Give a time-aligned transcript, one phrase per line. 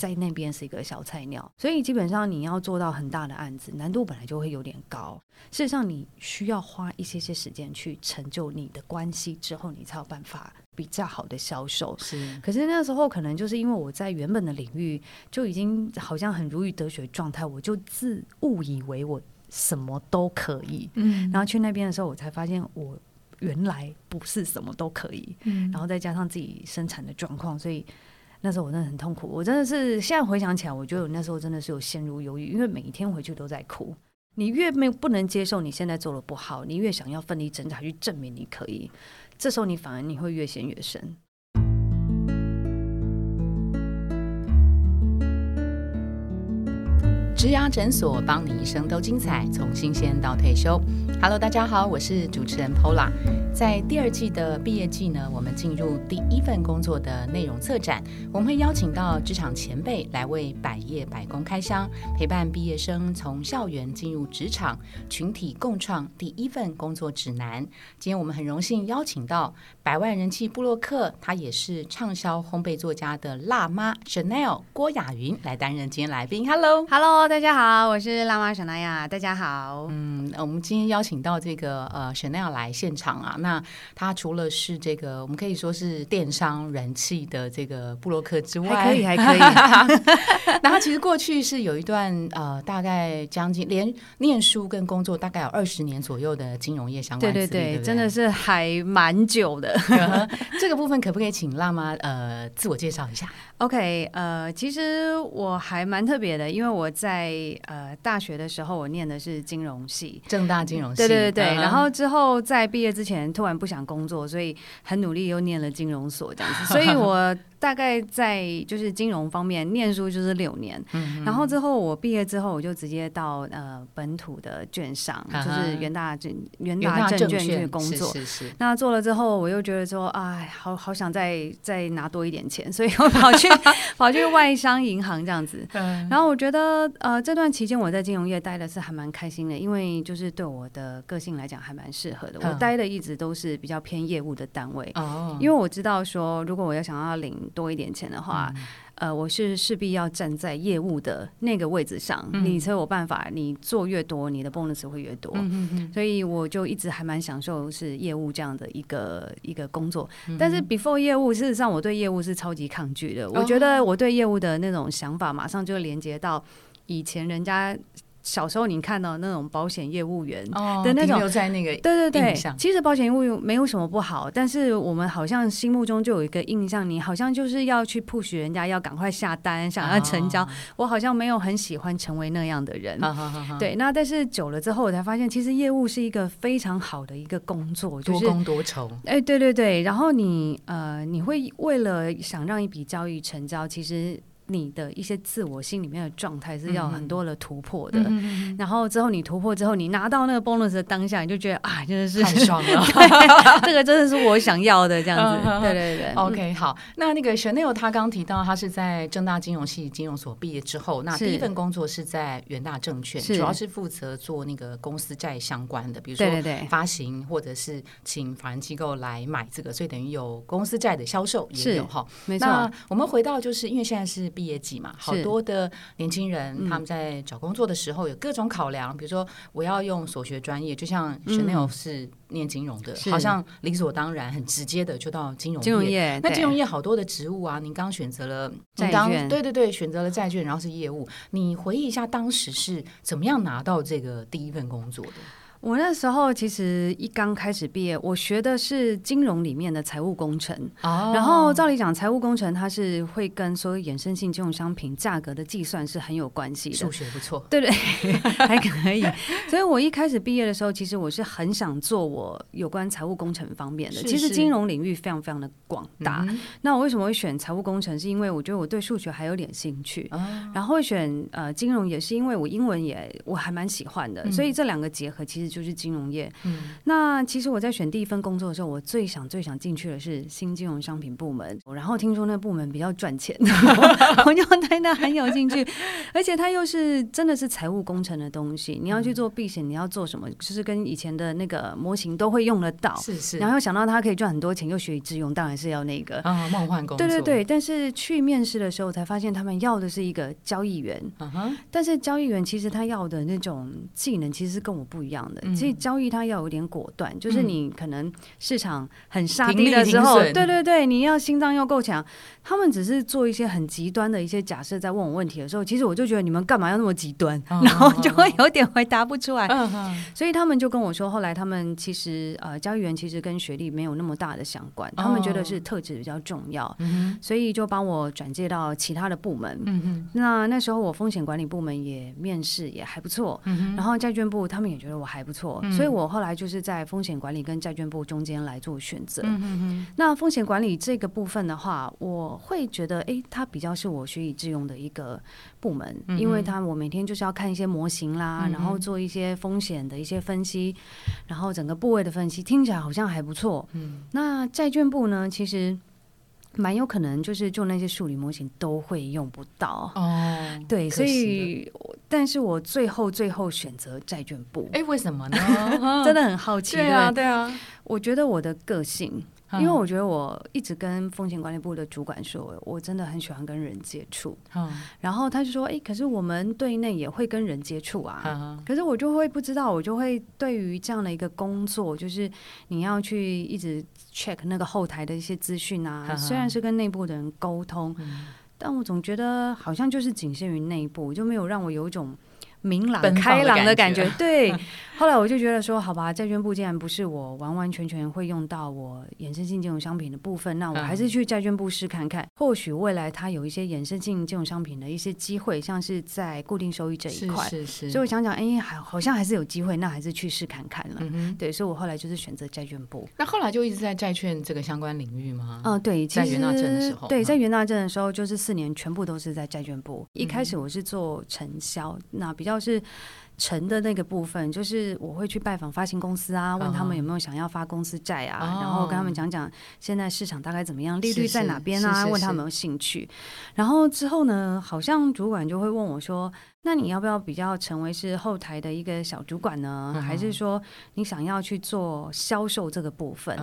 [0.00, 5.22] 在那边是一个小菜鸟，所以基本上你要做到很大的案子，难度本来就会有点高。
[5.50, 11.94] 事实上，你需要花一些些时间去成就你的关系之后，你才有办法比较好的销售。
[11.98, 14.98] 是，可是那时候可能就是因为我在原本的领域
[15.30, 19.20] 就已经好像很如鱼得水状态，我就自误以为我
[19.50, 20.88] 什么都可以。
[20.94, 22.98] 嗯，然后去那边的时候，我才发现我
[23.40, 25.36] 原来不是什么都可以。
[25.44, 27.84] 嗯，然后再加上自己生产的状况，所以
[28.40, 29.26] 那时候我真的很痛苦。
[29.26, 33.94] 我真的是现在回想起来，我觉得我那时候真的是有陷入忧郁，因为每一天回去都在哭。
[34.36, 38.90] 你越没不能接受你现在做的不好，你越想要奋力挣扎去证明你可以，
[39.36, 41.16] 这时候你反而你会越陷越深。
[47.40, 50.78] 植牙诊所，帮你一生都精彩，从新鲜到退休。
[51.22, 53.10] Hello，大家好，我是主持人 Pola。
[53.50, 67.66] 在第二季的毕业季呢，我们进入第一份工作的内容策展，我们会邀请到职场前辈来为百业百工开箱，陪伴毕业生从校园进入职场，群体共创第一份工作指南。
[67.98, 69.54] 今天我们很荣幸邀请到
[69.90, 76.48] 百万人气布洛克，她也是畅销烘焙作家的辣妈 Chanel 郭雅云来担任今天来宾。
[76.48, 77.28] Hello，Hello。
[77.28, 79.08] 大家好，我是辣妈沈娜亚。
[79.08, 83.34] 大家好，嗯，我们今天邀请到这个呃 Chanel 来现场啊。
[83.40, 83.60] 那
[83.96, 89.38] 他除了是这个，我们可以说是电商人气的这个布洛克之外，还可以，还可以。
[90.62, 97.32] 那他其实过去是有一段呃，大概将近连念书跟工作大概有二十年左右的金融业相关。
[97.32, 99.79] 对对对，真的是还蛮久的。
[100.60, 103.30] 这个部分可不可以请辣妈呃自我介绍一下？
[103.60, 107.30] ？OK，呃，其实我还蛮特别的，因为我在。
[107.66, 110.96] 呃大学的时候，我念的是金融系，正大金融系。
[110.96, 116.64] 对对对然后之后在毕业之前，突然不想工作，所以很努力又念了金融所这样子。
[116.72, 120.82] 所以我大概在就是金融方面念书就是六年。
[121.26, 128.10] 然后之后我毕业之后，我就直接到呃本土的券商，就是元大证元大证券去工作。
[128.12, 128.50] 是是。
[128.58, 133.46] 那做了之后，我又觉得说，哎，好好想再再拿多一点钱，所以我跑去
[133.98, 135.68] 跑去外商银行这样子。
[136.08, 137.10] 然后我觉得呃。
[137.10, 142.38] 呃，这段期间我在金融业待的是还蛮开心的，因为就是对我的个性来讲还蛮适合的。
[142.40, 148.52] 我待的一直都是比较偏业务的单位，哦，因为我知道说，如果我要想要领多一点钱的话，
[149.00, 155.34] 呃，我是势必要站在业务的那个位置上，你才有办法，你做越多，你的 bonus 会越多。
[155.92, 160.06] 所以我就一直还蛮享受是业务这样的一个一个工作。
[160.38, 163.30] 但是 before 业务，事实上我对业务是超级抗拒的。
[163.30, 166.44] 我觉得我对业务的那种想法，马上就连接到。
[166.86, 167.76] 以前人家
[168.22, 170.44] 小时候你看到那种保险业务员
[170.84, 180.46] 的那种，在那个对对对，其实保险业务员没有什么不好，但是我们好像心目中就有一个印象，你好像就是要去 push 人家要赶快下单，想要成交。
[180.76, 183.00] 我好像没有很喜欢成为那样的人。
[183.58, 188.90] 对，那但是久了之后，我才发现其实业务是一个非常好的一个工作，多工多酬。
[189.06, 194.20] 哎，对对对，然后你呃，你会为了想让一笔交易成交，其实。
[194.50, 198.00] 你的一些自我心里面的状态是要很多的突破的，
[198.58, 202.84] 然后之后你突破之后，你拿到那个 bonus 的当下，你就觉得啊，真的是太爽了，
[203.62, 205.48] 这个真的是我想要的这样子。
[205.60, 206.76] 对对对，OK，好。
[206.96, 216.26] 那那个 Chanel 他刚提到他是在正大金融系金融所毕业之后，那第一份工作是在元大证券，主要是负责做那个公司债相关的，比如说
[216.68, 222.04] 发行或者是请法人机构来买这个，所以等于有公司债的销售也有哈。
[222.26, 222.46] 没错。
[222.46, 224.28] 那我们回到就是因为现在是。
[224.40, 236.18] 毕业季嘛，好多的年轻人他们在找工作的时候有各种考量，比如说我要用所学专业，就像 Chanel 是念金融的，好像理所当然、很直接的就到金融金融业。
[236.22, 241.06] 那金融业好多的职务啊，您刚选择了债券，对对对，选择了债券，然后是业务。
[241.32, 245.12] 你回忆一下当时是怎么样拿到这个第一份工作的？
[245.60, 250.56] 我那时候其实一刚开始毕业，我学的是金融里面的财务工程。
[250.82, 251.12] 哦。
[251.14, 256.76] 然后照理讲，财务工程它是会跟所有衍生性金融商品价格的计算是很有关系的。
[256.76, 257.44] 数学不错。
[257.50, 259.04] 对对，还可以。
[259.50, 264.02] 所以我一开始毕业的时候，其实我是很想做我有关财务工程方面的。
[264.04, 266.26] 其实金融领域非常非常的广大。
[266.62, 268.00] 那我为什么会选财务工程？
[268.00, 270.10] 是因为我觉得我对数学还有点兴趣。
[270.54, 274.32] 然后会选呃金融，也是因为我英文也我还蛮喜欢的。
[274.32, 275.49] 所以这两个结合，其实。
[275.50, 276.32] 就是金融业。
[276.44, 281.58] 嗯，那其实我在选第一份工作的时候，我最想最想进去的是新金融商品部门。
[281.74, 283.36] 然后听说那部门比较赚钱，
[284.24, 285.66] 我就对那很有兴趣，
[286.14, 288.78] 而且它又是真的是财务工程的东西。
[288.80, 292.94] 你要去做避险，你要做什么，就是跟以前的那个模型都会用得到。
[292.96, 293.38] 是是。
[293.38, 297.06] 然后又想到它可以赚很多钱，又学以致用，当然是要那个啊梦幻工作。
[297.06, 301.00] 对对对，但是去面试的时候才发现，他们要的是一个交易员。
[301.18, 301.56] 嗯哼。
[301.70, 305.39] 但是交易员其实他要的那种技能，其实是跟我不一样的。
[305.54, 312.04] 其实交易它要有点果断，就是你可能市场很杀低的时候，对对对，你要心脏要够强。
[312.42, 319.46] 他们只是做一些很极端的一些假设，在问我问题的时候，其实我就觉得你们干嘛要那么极端， 然后就会有点回答不出来。
[320.14, 326.74] 所以他们就跟我说，后来他们其实呃，交易员其实跟学历没有那么大的相关，他们觉得是特质比较重要，
[327.20, 329.60] 所以就帮我转介到其他的部门。
[330.14, 333.40] 那那时候我风险管理部门也面试也还不错，
[333.76, 339.22] 然后债券部他们也觉得我还不错，所以我后来就是在风险管理跟债券部中间来做选择。
[339.96, 342.20] 那风险管理这个部分的话，我。
[342.20, 345.18] 我会觉得，哎，它比较是我学以致用的一个
[345.58, 350.74] 部门，因为它我每天就是要看一些模型啦，然后做一些风险的一些分析，
[351.26, 353.66] 然后整个部位的分析，听起来好像还不错。
[353.72, 355.78] 嗯，那债券部呢，其实
[356.56, 360.64] 蛮有可能就是做那些数理模型都会用不到哦。
[360.68, 361.70] 对，所以，
[362.08, 365.38] 但是我最后最后选择债券部，哎，为什么呢？
[366.04, 366.76] 真的很好奇。
[366.76, 367.52] 对啊，对啊，
[367.84, 369.22] 我觉得我的个性。
[369.54, 374.38] 因为我觉得我一直跟风险管理部的主管说，我真的很喜欢跟人接触。
[375.00, 382.30] 然后他就说：“哎，可是我们对内也会跟人接触啊。”可是我就会不知道，我就会对于这样的一个工作，就是
[382.68, 386.14] 你要去一直 check 那个后台的一些资讯啊。
[386.16, 387.96] 虽然是跟内部的人沟通，
[388.56, 392.16] 但我总觉得好像就是仅限于内部，就没有让我有一种。
[392.62, 394.54] 明朗开朗的感觉，对。
[395.00, 407.48] 后来我就觉得说，好吧，债券部既然不是我完完全全会用到我衍生性金融商品的部分，那我还是去债券部试看看，或许未来它有一些衍生性金融商品的一些机会，像是在固定收益这一块。
[407.48, 407.90] 是是。
[407.90, 410.96] 所以我想想，哎，还好像还是有机会，那还是去试看看了。
[411.00, 413.08] 嗯对，所以我后来就是选择债券部。
[413.16, 415.62] 那后来就一直在债券这个相关领域吗？
[415.64, 416.06] 嗯，对。
[416.06, 420.06] 在元大镇的时候，对，在元大镇的时候，就是四年全部都是在债券部。
[420.12, 422.82] 一开始我是做承销，那比较是。
[423.42, 433.08] 成的那个部分，就是我会去拜访发行公司啊，问他们有没有想要发公司债啊，然后跟他们讲讲现在市场大概怎么样，利率在哪边啊，问他们有兴趣。
[433.54, 436.30] 然后之后呢，好像主管就会问我说
[436.64, 439.94] ：“那你要不要比较成为是后台的一个小主管呢？
[440.06, 440.60] 还是说
[440.96, 443.34] 你想要去做销售这个部分？”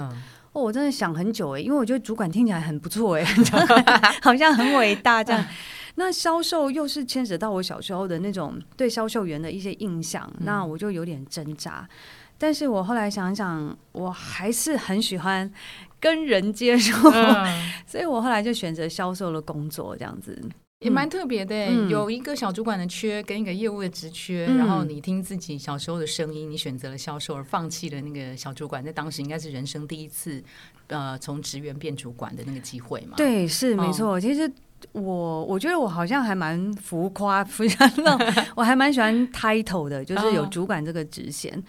[0.54, 3.26] 哦，我真的想很久哎，因为我觉得主管听起来很不错哎，
[4.22, 5.44] 好像很伟大这样。
[6.00, 11.90] 那销售又是牵扯到我小时候的那种对销售员的一些印象，那我就有点挣扎。
[12.38, 15.52] 但是我后来想想，我还是很喜欢
[16.00, 17.10] 跟人接触，
[17.88, 20.40] 所以我后来就选择销售的工作，这样子
[20.82, 21.66] 也蛮特别的。
[21.90, 30.44] 有一个小主管的缺跟一个业务的职缺，然后你听自己小时候的声音，你选择了销售而放弃了那个小主管，在当时应该是人生第一次，
[30.90, 33.18] 呃，从职员变主管的那个机会嘛？
[33.18, 34.20] 对，是没错。
[34.22, 34.48] 其实。
[34.92, 41.64] 我我觉得我好像还蛮浮夸，非常那种，我还蛮喜欢 title 的，就是有主管这个职衔。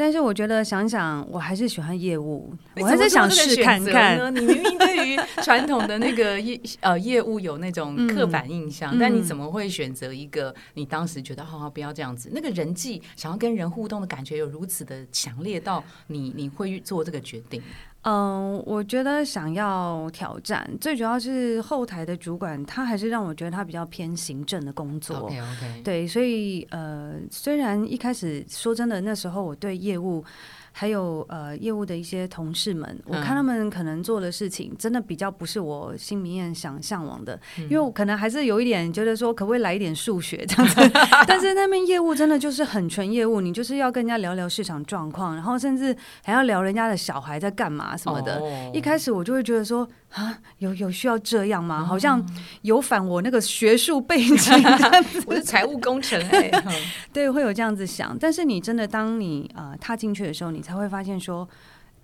[0.00, 4.32] 但是我觉得想想，我还是喜欢业务，我还是想试看看。
[4.32, 12.30] 你明明对于传统的那个 业呃业务有那种刻板印象，但你怎么会选择一个你当时觉得好好不要这样子？
[12.32, 17.60] 那个人际想要跟人互动的感觉有如此的强烈到你你会做这个决定？
[18.02, 25.18] 嗯，我觉得想要挑战，最主要是后台的主管，他还是让我觉得他比较偏行政的工作。
[25.18, 30.24] OK OK，对，所以呃，虽然一开始说真的，那时候我对业务。
[30.78, 40.80] 还有呃，业务的一些同事们，我看他们可能做的事情，真的比较不是我心里面想向往的，因为我可能还是有一点觉得说，可不可以来一点数学这样子？
[41.26, 48.40] 但是那边业务真的就是很纯业务，你就是要跟人家聊聊市场状况，然后甚至还要聊人家的小孩在干嘛什么的。
[48.72, 49.88] 一开始我就会觉得说。
[50.10, 51.84] 啊，有有需要这样吗？
[51.84, 52.24] 好像
[52.62, 54.54] 有反我那个学术背景，
[55.26, 56.50] 我是财务工程哎，
[57.12, 58.16] 对，会有这样子想。
[58.18, 61.46] 但是你真的当你啊踏进去的时候，你才会发现说，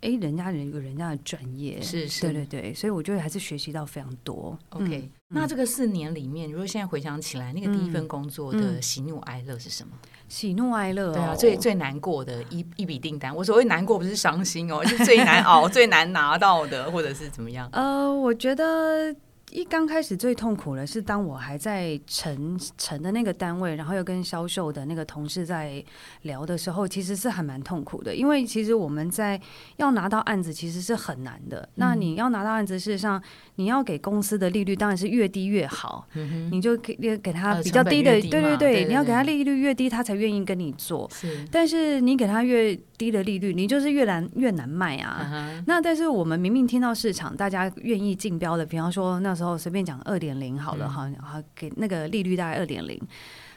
[0.00, 4.56] 哎，人家人有人家的专业，是是，对对对，所以我觉得还是学习到非常多。
[4.68, 9.92] OK，那这个四年里面，如果现在回想起来，那个第一份工作的喜怒哀乐是什么？
[10.28, 13.34] 喜怒哀乐，对啊，最最难过的一一笔订单。
[13.34, 17.68] 我所谓难过，不是伤心哦， 是最难熬、最难拿到的，或者是怎么样？
[17.72, 19.14] 呃，我觉得
[19.54, 25.82] 一刚开始最痛苦的是，当我还在成成的那个单位，然后又跟销售的那个同事在
[26.22, 28.12] 聊的时候，其实是还蛮痛苦的。
[28.12, 29.40] 因为其实我们在
[29.76, 31.68] 要拿到案子，其实是很难的。
[31.76, 33.22] 那你要拿到案子，事实上
[33.54, 36.04] 你要给公司的利率当然是越低越好。
[36.50, 41.08] 你就给给他比较低的，对对对，你要给他利率越低，他才愿意跟你做。
[41.14, 45.62] 是，但是你给他越低的利率，你就是越难越难卖啊。
[45.68, 49.43] 那但是我们明明听到市场大家愿意竞标的，比方说那时候。
[49.44, 52.98] 然后随便讲二点零好了哈，好给那个利率大概二点零，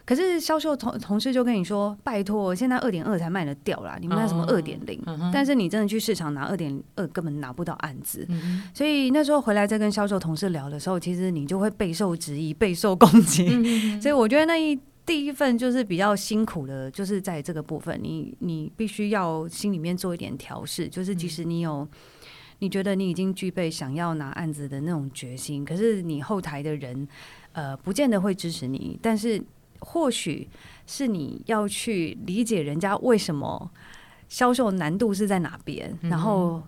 [0.06, 5.02] 可是销售同同事就跟你说，拜托，现在二点二才卖得掉啦，你们那什么二点零？
[5.32, 8.28] 但是你真的去市场拿二点二，根本拿不到案子。
[8.74, 13.48] 所以那时候回来再跟销售同事聊的时候，其实你就会备受质疑、备受攻击。
[14.02, 21.88] 所以我觉得那一第一份就是比较辛苦的，就是在这个部分，你你必须要心里面做一点调试，就是即使你有。
[22.60, 27.08] 你觉得你已经具备想要拿案子的那种决心，可是你后台的人，
[27.52, 28.98] 呃，不见得会支持你。
[29.02, 29.42] 但是
[29.80, 30.48] 或许
[30.86, 33.70] 是你要去理解人家为什么
[34.28, 36.64] 销售难度是在哪边，然后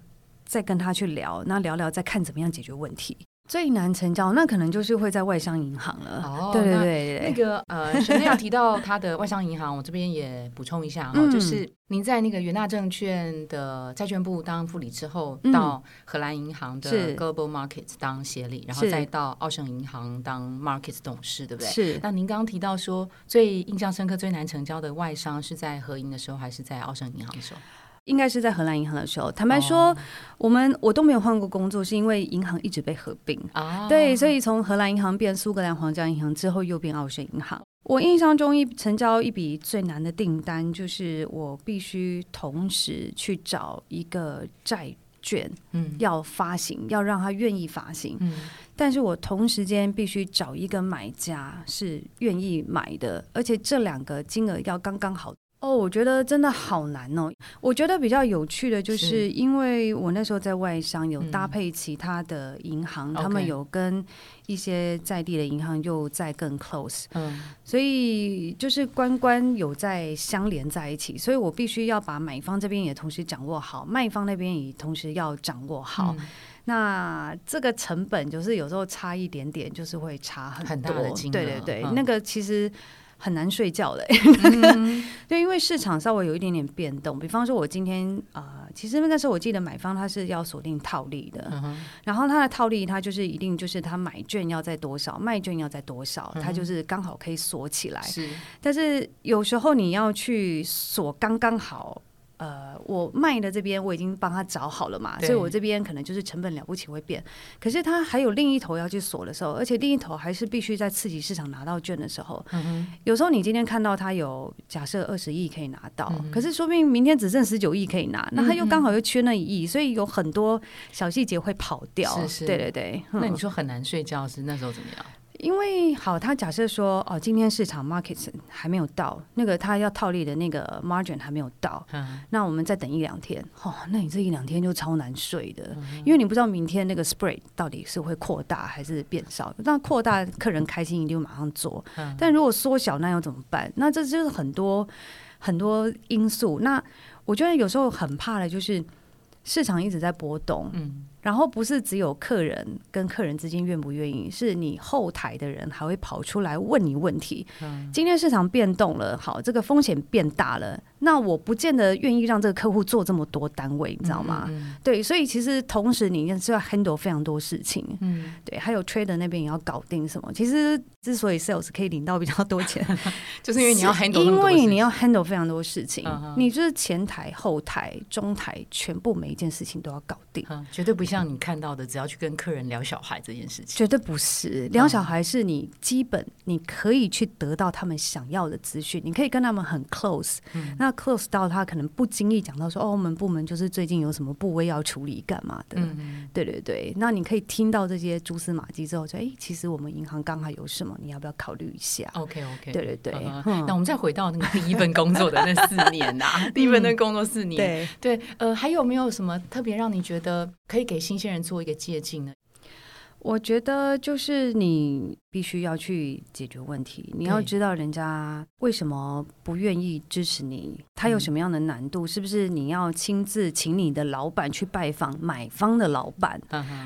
[0.46, 3.18] 再跟他去聊，那聊聊再看怎么样解决问题。
[3.50, 6.22] 最难成交，那可能就是会在外商银行了。
[6.24, 21.72] 哦，对对对，那个呃，沈要提到他的外商银行，我这边也补充一下哈，就是您在那个元大证券的债券部当副理之后，到荷兰银行的 Global Markets 当协理，然后再到澳盛银行当 Markets 董事，对不对？
[21.72, 22.00] 是。
[22.04, 27.60] 那您刚刚提到说，最印象深刻、最难成交的外商是在合银的时候，还是在澳盛银行的时候？
[28.06, 29.32] 应该是在荷兰银行的时候。
[29.32, 29.96] 坦白说，
[30.38, 33.88] 我们我都没有换过工作，是因为银行一直被合并啊。
[33.88, 37.62] 对，所以从荷兰银行变苏格兰皇家银行之后，又变澳盛银行。
[37.84, 48.34] 我印象中一成交一笔最难的订单，就是我必须同时去找一个债券，嗯，要发行，要让他愿意发行，嗯，
[48.76, 55.34] 但是我同时间必须找一个买家是愿意买的，而且这两个金额要刚刚好。
[55.62, 57.30] 哦，我觉得真的好难哦。
[57.60, 64.04] 我觉得比较有趣的就是，因为我那时候在外商有搭配其他的银行，他们有跟
[64.48, 76.16] 一些在地的银行又在更 close，嗯，所以就是关关有在相连在一起，所以我必须要把买方这边也同时掌握好，卖方那边也同时要掌握好。
[76.64, 80.94] 那这个成本就是有时候差一点点，就是会差很多。
[81.32, 82.72] 对对对，那个其实。
[83.22, 84.08] 很难睡觉的，
[85.28, 87.20] 就因为市场稍微有一点点变动。
[87.20, 91.52] 比方说，我今天啊，其实那时候我记得买方他是要锁定套利的，
[92.06, 98.02] 然后他的套利他就是一定就是他买券要在多少，卖券要在多少，他就是刚好可以锁起来。
[98.04, 98.30] 是，
[98.62, 102.02] 但是有时候你要去锁刚刚好。
[102.40, 107.22] 呃，我卖的这边我已经帮他找好了嘛，所以我这边可能就是成本了不起会变，
[107.60, 112.44] 可是他还有另一头要去锁的时候，而且另一头还是必须在刺激市场拿到券的时候，
[113.04, 120.62] 有时候你今天看到他有假设二十亿可以拿到，可是说不定明天只剩十九亿可以拿，那他又刚好又缺那一亿，所以有很多
[120.94, 122.10] 小细节会跑掉。
[122.22, 123.04] 是是，对对对。
[123.12, 125.06] 那你说很难睡觉是那时候怎么样？
[125.40, 131.86] 因为好，他假设说哦，今天市场 market 还没有到，那个他要套利的那个 margin 还没有到，
[132.30, 141.84] 那我们再等一两天，哦，那你这一两天就超难睡的，因为你不知道明天那个 spread 到底是会扩大还是变少，那扩大客人开心一定马上做，
[142.18, 143.72] 但如果缩小那要怎么办？
[143.76, 144.88] 那这就是很多
[145.38, 146.60] 很多因素。
[146.60, 146.84] 那
[147.24, 148.84] 我觉得有时候很怕的就是
[149.46, 151.06] 市场一直在波动，嗯。
[151.22, 157.46] 然后不是只有客人跟客人之间愿不愿意，是你后台的人还会跑出来问你问题。
[157.92, 160.82] 今天市场变动了，好，这个风险变大了。
[161.00, 164.50] 那我不见得愿意让这个客户做这么多单位，你知道吗？
[164.84, 170.32] 对，所以其实同时你是要 handle 非常多事情，嗯，对，还有 trader 那边也要搞定什么。
[170.34, 172.86] 其实之所以 sales 可以领到比较多钱，
[173.42, 190.40] 就是因为你要 handle，因为你要 handle 非常多事情，你就是前台、后台、中台，全部每一件事情都要搞定，绝对不像你看到的，只要去跟客人聊小孩这件事情，绝对不是聊小孩，是你基本你可以去得到他们想要的资讯，你可以跟他们很 close，
[190.78, 190.89] 那。
[190.94, 195.80] Close 到他可能不经意讲到说哦，我们部门就是最近有什么部位要处理干嘛的？
[195.80, 196.94] 嗯，对对对。
[196.98, 203.14] 那你可以听到这些蛛丝马迹之后，说哎，其实我们银行刚好有什么，你要不要考虑一下？OK OK，对对对。
[203.66, 207.58] 那我们再回到那个第一份工作的那四年呐， 第一份的工作四年，
[208.02, 208.26] 对对。
[208.38, 212.32] 呃，还有没有什么特别让你觉得可以给新鲜人做一个借鉴呢？
[213.20, 226.42] 我觉得就是你必须要去解决问题，你要知道人家为什么不愿意支持你，他有什么样的难度，是不是你要亲自请你的老板去拜访买方的老板，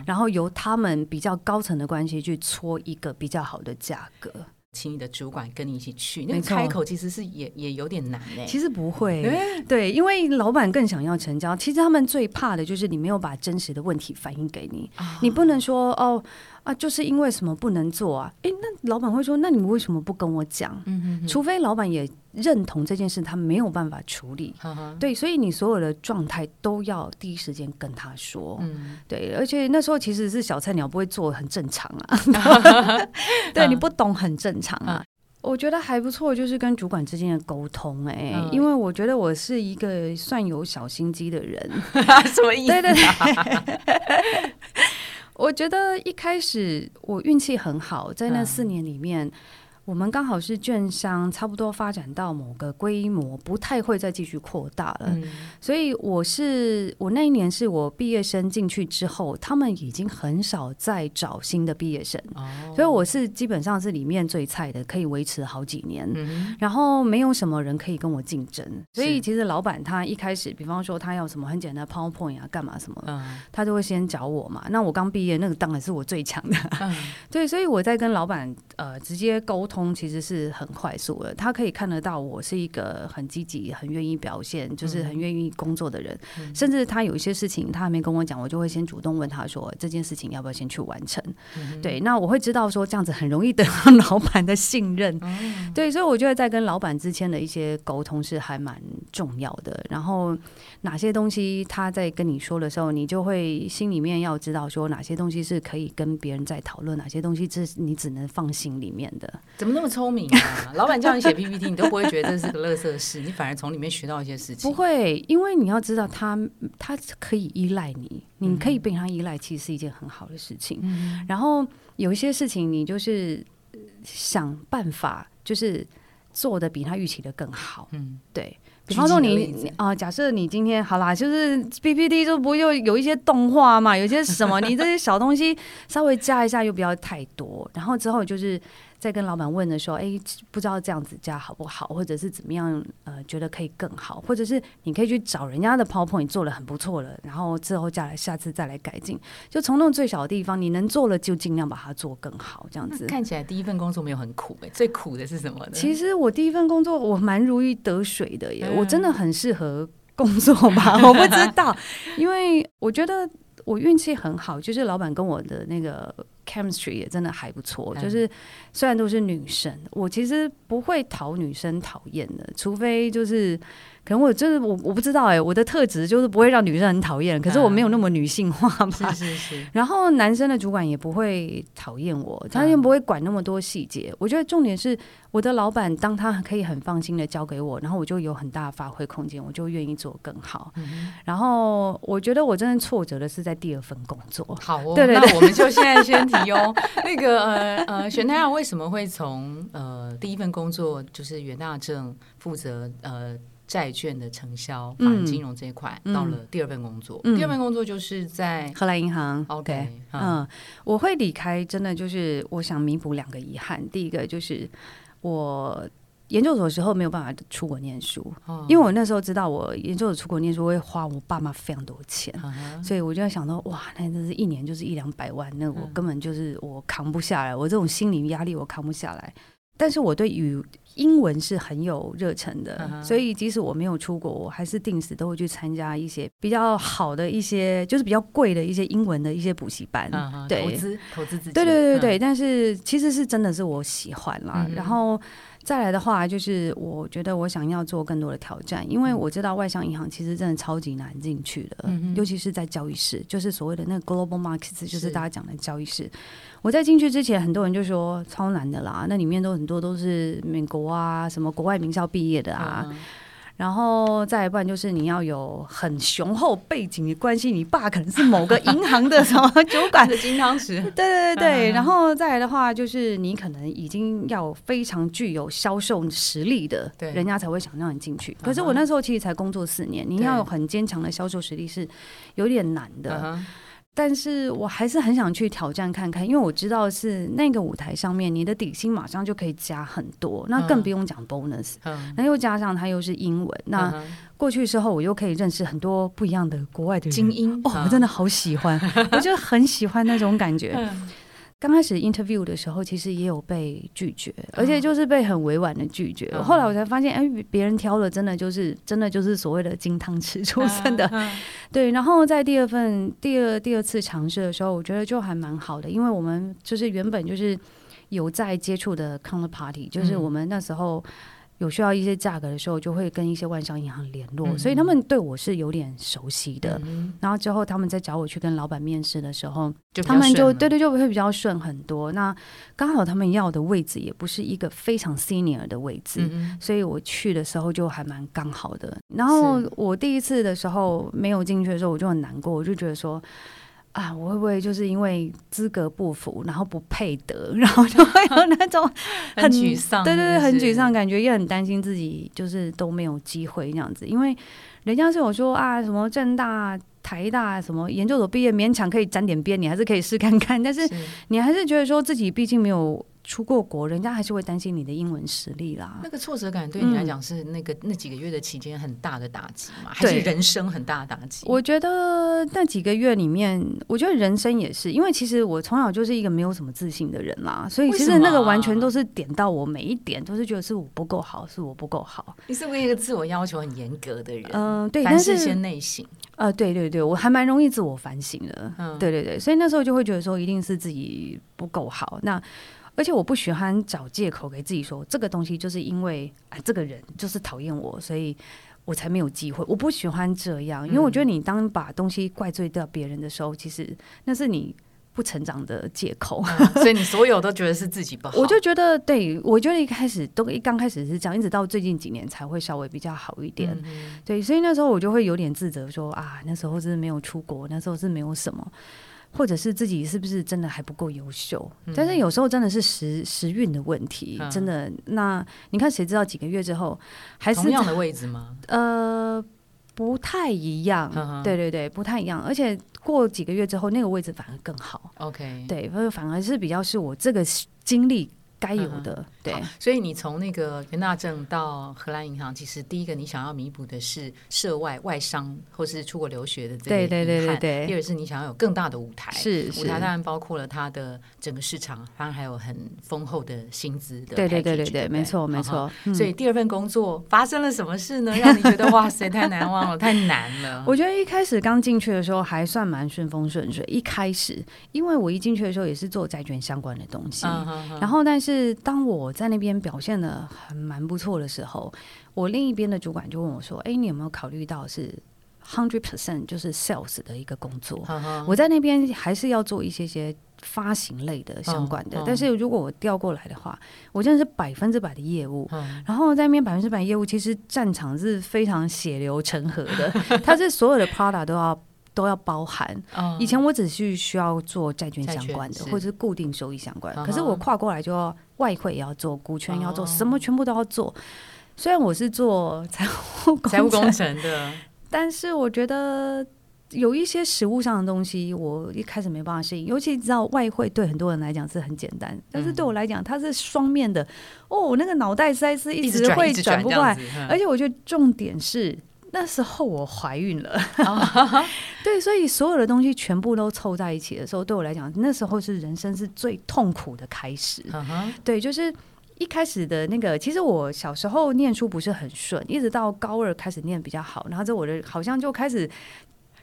[0.05, 4.31] 然后由他们比较高层的关系去搓一个比较好的价格。
[4.73, 8.45] 请你的主管跟你一起去，那个开口其实是也也有点难哎。
[8.45, 9.23] 其实不会，
[9.67, 11.55] 对，因为老板更想要成交。
[11.55, 14.89] 其实他们最怕的就是你没有把真实的问题反映给你，
[15.21, 16.21] 你不能说哦。
[16.63, 18.33] 啊，就是因为什么不能做啊？
[18.41, 20.81] 哎，那老板会说，那你为什么不跟我讲？
[21.27, 24.55] 除非老板也认同这件事，他没有办法处理。
[24.97, 28.57] 对，所以你所有的状态都要第一时间跟他说。
[28.61, 32.17] 嗯，对，而且那时候其实是小菜鸟，不会做，很正常啊。
[33.53, 35.03] 对，你不懂很正常啊。
[35.41, 38.05] 我觉得还不错，就是跟主管之间的沟通。
[38.05, 41.69] 哎，因为我觉得我是一个算有小心机的人。
[42.33, 42.71] 什么意思？
[42.71, 44.53] 对对对。
[45.35, 49.31] 我觉得一开始我运气很好，在那四年里面。
[49.85, 55.13] 我们刚好是券商，差不多发展到某个规模，不太会再继续扩大了。
[55.59, 62.21] 所以我是我那一年是我毕业生进去之后，他们已经很少再找新的毕业生，
[62.73, 66.09] 所以我是基本上是里面最菜的，可以维持好几年。
[66.59, 73.21] 然后没有什么人可以跟我竞争，所以其实老板他一开始，比方说他要什么很简单的 PowerPoint 啊，干嘛什么，
[73.51, 74.65] 他就会先找我嘛。
[74.69, 76.55] 那我刚毕业，那个当然是我最强的。
[77.29, 79.67] 对，所以我在跟老板呃直接沟。
[79.67, 86.17] 通其实是很快速的，他可以看得到我是一个很积极、很愿意表现，就是很愿意工作的人。
[86.53, 91.23] 甚至他有一些事情他还没跟我讲，我就会先主动问他说：“这件事情要不要先去完成？”
[91.81, 95.19] 对，那我会知道说这样子很容易得到 老板的信任。
[95.73, 98.79] 对，所以我觉得在跟老板之间的一些沟通是还蛮
[99.11, 99.83] 重要的。
[99.89, 100.37] 然后
[100.81, 109.41] 哪些东西他在跟你说的时候，你就会心里面要知道说哪些东西是可以跟别人在讨论，哪些东西是你只能放心里面的。
[109.63, 110.73] 怎么那么聪明啊？
[110.75, 114.69] 老板叫你写 PPT，你都不会觉得这是个乐色事，你反而从里面学到一些事情。
[114.69, 116.37] 不会，因为你要知道，他
[116.77, 120.81] 他可以依赖你，你可以被他依赖，其实是一件很好的事情。
[121.29, 121.65] 然后
[121.95, 123.41] 有一些事情，你就是
[124.03, 125.87] 想办法，就是
[126.33, 127.87] 做的比他预期的更好。
[127.93, 128.57] 嗯，对。
[128.85, 138.59] 比方说你啊，假设你今天好啦，就是 PPT 就不又有一些动画嘛，有些什么，你这些小东西稍微加一下，又不要太多，然后之后就是。
[139.03, 140.17] 在跟老板问的时候，哎，
[140.49, 142.81] 不知道这样子加好不好，或者是怎么样？
[143.03, 149.19] 呃，觉得可以更好，或者是你可以去找人家的 PowerPoint 做的很不错了，然后之后再来下次再来改进。
[149.49, 153.05] 就从那种最小的地方，你能做了就尽量把它做更好，这样子。
[153.07, 155.71] 看起来第一份工作没有很苦哎，最苦的是什么呢？
[155.73, 160.95] 其实我第一份工作我蛮如鱼得水的耶，我真的很适合工作吧？
[161.05, 161.75] 我不知道，
[162.15, 163.29] 因为我觉得
[163.65, 166.15] 我运气很好，就是老板跟我的那个。
[166.45, 168.29] Chemistry 也真的还不错，就是
[168.71, 173.59] 虽然都是女生，我其实不会讨女生讨厌的，除非就是。
[174.05, 178.91] 可能我就是我我不知道哎，我的特质就是不会让女生很讨厌，可是我没有那么女性化嘛。
[179.13, 179.65] 是是是。
[179.71, 184.13] 然后男生的主管也不会讨厌我，他也不会管那么多细节。
[184.19, 184.97] 我觉得重点是
[185.31, 190.73] 我的老板，当他可以很放心的交给我，然后我就有很大的发挥空间，我就愿意做更好。
[191.23, 194.45] 然后我觉得我真的挫折的是在第二份工作。
[194.61, 196.75] 好哦，对对对，我们就现在先提哦。
[197.05, 203.37] 那个呃呃，玄太阳为什么会从呃第一份工作就是袁大正负责呃。
[203.67, 207.21] 债券的承销、嗯金融这一块，到了第二份工作。
[207.23, 209.45] 第二份工作就是在荷兰银行。
[209.47, 210.47] OK，嗯，
[210.83, 213.87] 我会离开，真的就是我想弥补两个遗憾。
[213.89, 214.69] 第一个就是
[215.21, 215.87] 我
[216.29, 218.33] 研究所的时候没有办法出国念书，
[218.67, 222.33] 因为我那时候知道我研究所出国念书会花我爸妈非常多钱，
[222.83, 229.33] 所以我就在想到，哇，那真是一年就是一两百万，那我根本就是我扛不下来，我这种心理压力我扛不下来。
[229.77, 230.61] 但是我对语
[230.95, 240.07] 英文是很有热忱的，所以即使我没有出国，我还是定时都会去参加一些比较好的一些，就是比较贵的一些英文的一些补习班。
[240.47, 241.51] 对，投资投资自己。
[241.51, 244.67] 对对对对，但是其实是真的是我喜欢啦。
[244.75, 245.19] 然后
[245.63, 256.09] 再来的话，就是我觉得我想要做更多的挑战，因为我知道外商银行其实真的超级难进去的，尤其是在交易室，就是所谓的那个 global markets，就是大家讲的交易室。
[256.61, 262.89] 我在进去之前，很多人就说超难的啦，那里面都很多都是美国啊，什么国外名校毕业的啊，
[263.63, 278.35] 然后再不然就是你要有很雄厚背景的关系，你爸可能是某个银行的什么主管的金汤匙， 对对对对，然后再来的话就是你可能已经要非常具有销售实力的，对，人家才会想让你进去。
[278.43, 281.87] 可是我那时候其实才工作四年，你要有很坚强的销售实力是
[282.35, 283.39] 有点难的。
[283.95, 291.75] 但是我还是很想去挑战看看，因为我知道是那个舞台上面，你的底薪马上就可以加很多，那更不用讲 bonus，
[292.17, 293.93] 那又加上它又是英文，那
[294.35, 298.79] 过去之后我又可以认识很多不一样的国外的精英，哦，我真的好喜欢，
[299.11, 300.73] 我就很喜欢那种感觉。
[301.63, 306.29] 刚开始 interview 的时候，其实也有被拒绝，而且就是被很委婉的拒绝。
[306.39, 311.09] 后来我才发现，哎，别人挑的真的就是真的就是所谓的金汤匙出身的，
[311.71, 311.91] 对。
[311.91, 317.57] 然后在第二份第二第二次尝试的时候，我觉得就还蛮好的，因为我们就是原本就是
[318.09, 321.01] 有在接触的 counterparty，就是我们那时候。
[321.63, 326.79] 有需要一些价格的时候，就会跟一些外商银行联络，所以他们对我是有点熟悉的。
[327.19, 329.73] 然后之后他们在找我去跟老板面试的时候，
[330.05, 332.11] 他们就对对就会比较顺很多。
[332.11, 332.35] 那
[332.75, 338.97] 刚好他们要的位置也不是一个非常 senior 的位置，所以我去的时候就还蛮刚好的。
[339.15, 343.21] 然后我第一次的时候没有进去的时候，我就很难过，我就觉得说。
[343.93, 348.89] 啊，我会不会就是因为资格不符，然后不配得， 然后就会有那种
[349.37, 350.03] 很沮丧？
[350.03, 354.05] 对对对，很沮丧，感觉也很担心自己就是都没有机会这样子。
[354.05, 354.35] 因为
[354.83, 360.61] 人家是有说啊，什么正大、台大什么研究所毕业，勉强可以沾点边，你还是可以试看看。
[360.61, 360.81] 但是
[361.27, 363.05] 你还是觉得说自己毕竟没有。
[363.23, 365.99] 出过国，人家还是会担心你的英文实力啦。
[366.03, 369.91] 那个挫折感对你来讲是那个那几个月的期间很大的打击嘛？
[369.93, 371.45] 还是人生很大的打击？
[371.47, 382.35] 我觉得那几个月里面，我觉得人生也是，因为其实我从小就是一个没有什么自信的人啦，所以其实那个完全都是点到我每一点，都是觉得是我不够好，是我不够好。
[382.47, 384.49] 你是不是一个自我要求很严格的人？
[384.53, 386.05] 嗯，对，但是先内省。
[386.35, 388.73] 呃，对对对，我还蛮容易自我反省的。
[388.77, 392.19] 嗯，对对对，所以那时候就会觉得说，一定是自己不够好。
[392.23, 392.41] 那
[392.95, 398.35] 而且我不喜欢找借口给自己说这个东西就是因为啊这个人就是讨厌我，所以
[398.85, 399.63] 我才没有机会。
[399.67, 404.75] 我不喜欢这样，因为我觉得你当把东西怪罪掉别人的时候，其实那是你
[405.13, 406.43] 不成长的借口。
[406.75, 408.35] 所以你所有都觉得是自己不好。
[408.39, 413.75] 我就觉得，对我觉得一开始都一刚开始是这样，一直到最近几年才会稍微比较好一点。
[414.25, 418.71] 对，所以那时候我就会有点自责，说啊那时候是没有出国，那时候是没有什么。
[419.33, 421.69] 或者是自己是不是真的还不够优秀？
[421.95, 424.91] 但是有时候真的是时时运的问题，真的。
[425.05, 426.99] 那你看，谁知道几个月之后
[427.39, 428.55] 还是同样的位置吗？
[428.67, 429.43] 呃，
[429.95, 431.41] 不太一样。
[431.43, 432.41] 对对对，不太一样。
[432.41, 435.11] 而且过几个月之后，那个位置反而更好。
[435.17, 437.43] OK，对，反而是比较是我这个
[437.83, 438.31] 经历。
[438.65, 455.91] 该有的，对，所以你从那个元大正到荷兰银行，其实第一个你想要弥补的是涉外外商或是出国留学的这个遗憾，第二是你想要有更大的舞台，是舞台当然包括了它的整个市场，当然还有很丰厚的薪资的，对对对对对，没错没错。
[456.15, 458.33] 所以第二份工作发生了什么事呢？
[458.37, 460.85] 让你觉得哇塞太难忘了，太难了。
[460.87, 467.45] 我觉得一开始刚进去的时候还算蛮顺风顺水，一开始因为我一进去的时候也是做债券相关的东西，
[467.99, 468.52] 然后但是。
[468.53, 471.91] 是当我在那边表现的很蛮不错的时候，
[472.33, 475.13] 我另一边的主管就问我说：“哎，你有没有考虑到是
[475.65, 478.03] hundred percent 就是 sales 的一个工作？
[478.47, 483.77] 我在那边还是要做一些些发行类的相关的，但是如果我调过来的话，
[484.11, 485.67] 我真的是百分之百的业务。
[486.05, 490.09] 然后在那边百分之百业务，其实战场是非常血流成河的，
[490.43, 491.77] 它是所有的 product 都要。”
[492.13, 492.95] 都要包含。
[493.39, 497.13] 以前我只是需要做债券相关的，或者是固定收益相关。
[497.25, 501.13] 可是我跨过来就要外汇也要做，股权要做，什么全部都要做。
[501.75, 503.05] 虽然我是做财
[503.47, 504.71] 务财务工程的，
[505.09, 506.45] 但是我觉得
[506.91, 509.87] 有一些实物上的东西，我一开始没办法适应。
[509.87, 514.25] 尤其知道外汇对很多人来讲是很简单，但是对我来讲它是双面的。
[514.67, 517.17] 哦，我那个脑袋实在是一直会转不过来，
[517.49, 518.95] 而且我觉得重点是。
[519.35, 520.79] 那时候我怀孕了，
[522.03, 527.83] 对，所以所有的东西全部都凑在一起的时候，对我来讲，那时候是人生是最痛苦的开始。
[528.43, 528.93] 对，就是
[529.39, 535.89] 一开始的那个，其实我小时候念书不是很顺，一直到高二开始念比较好，然后这我的好像就开始。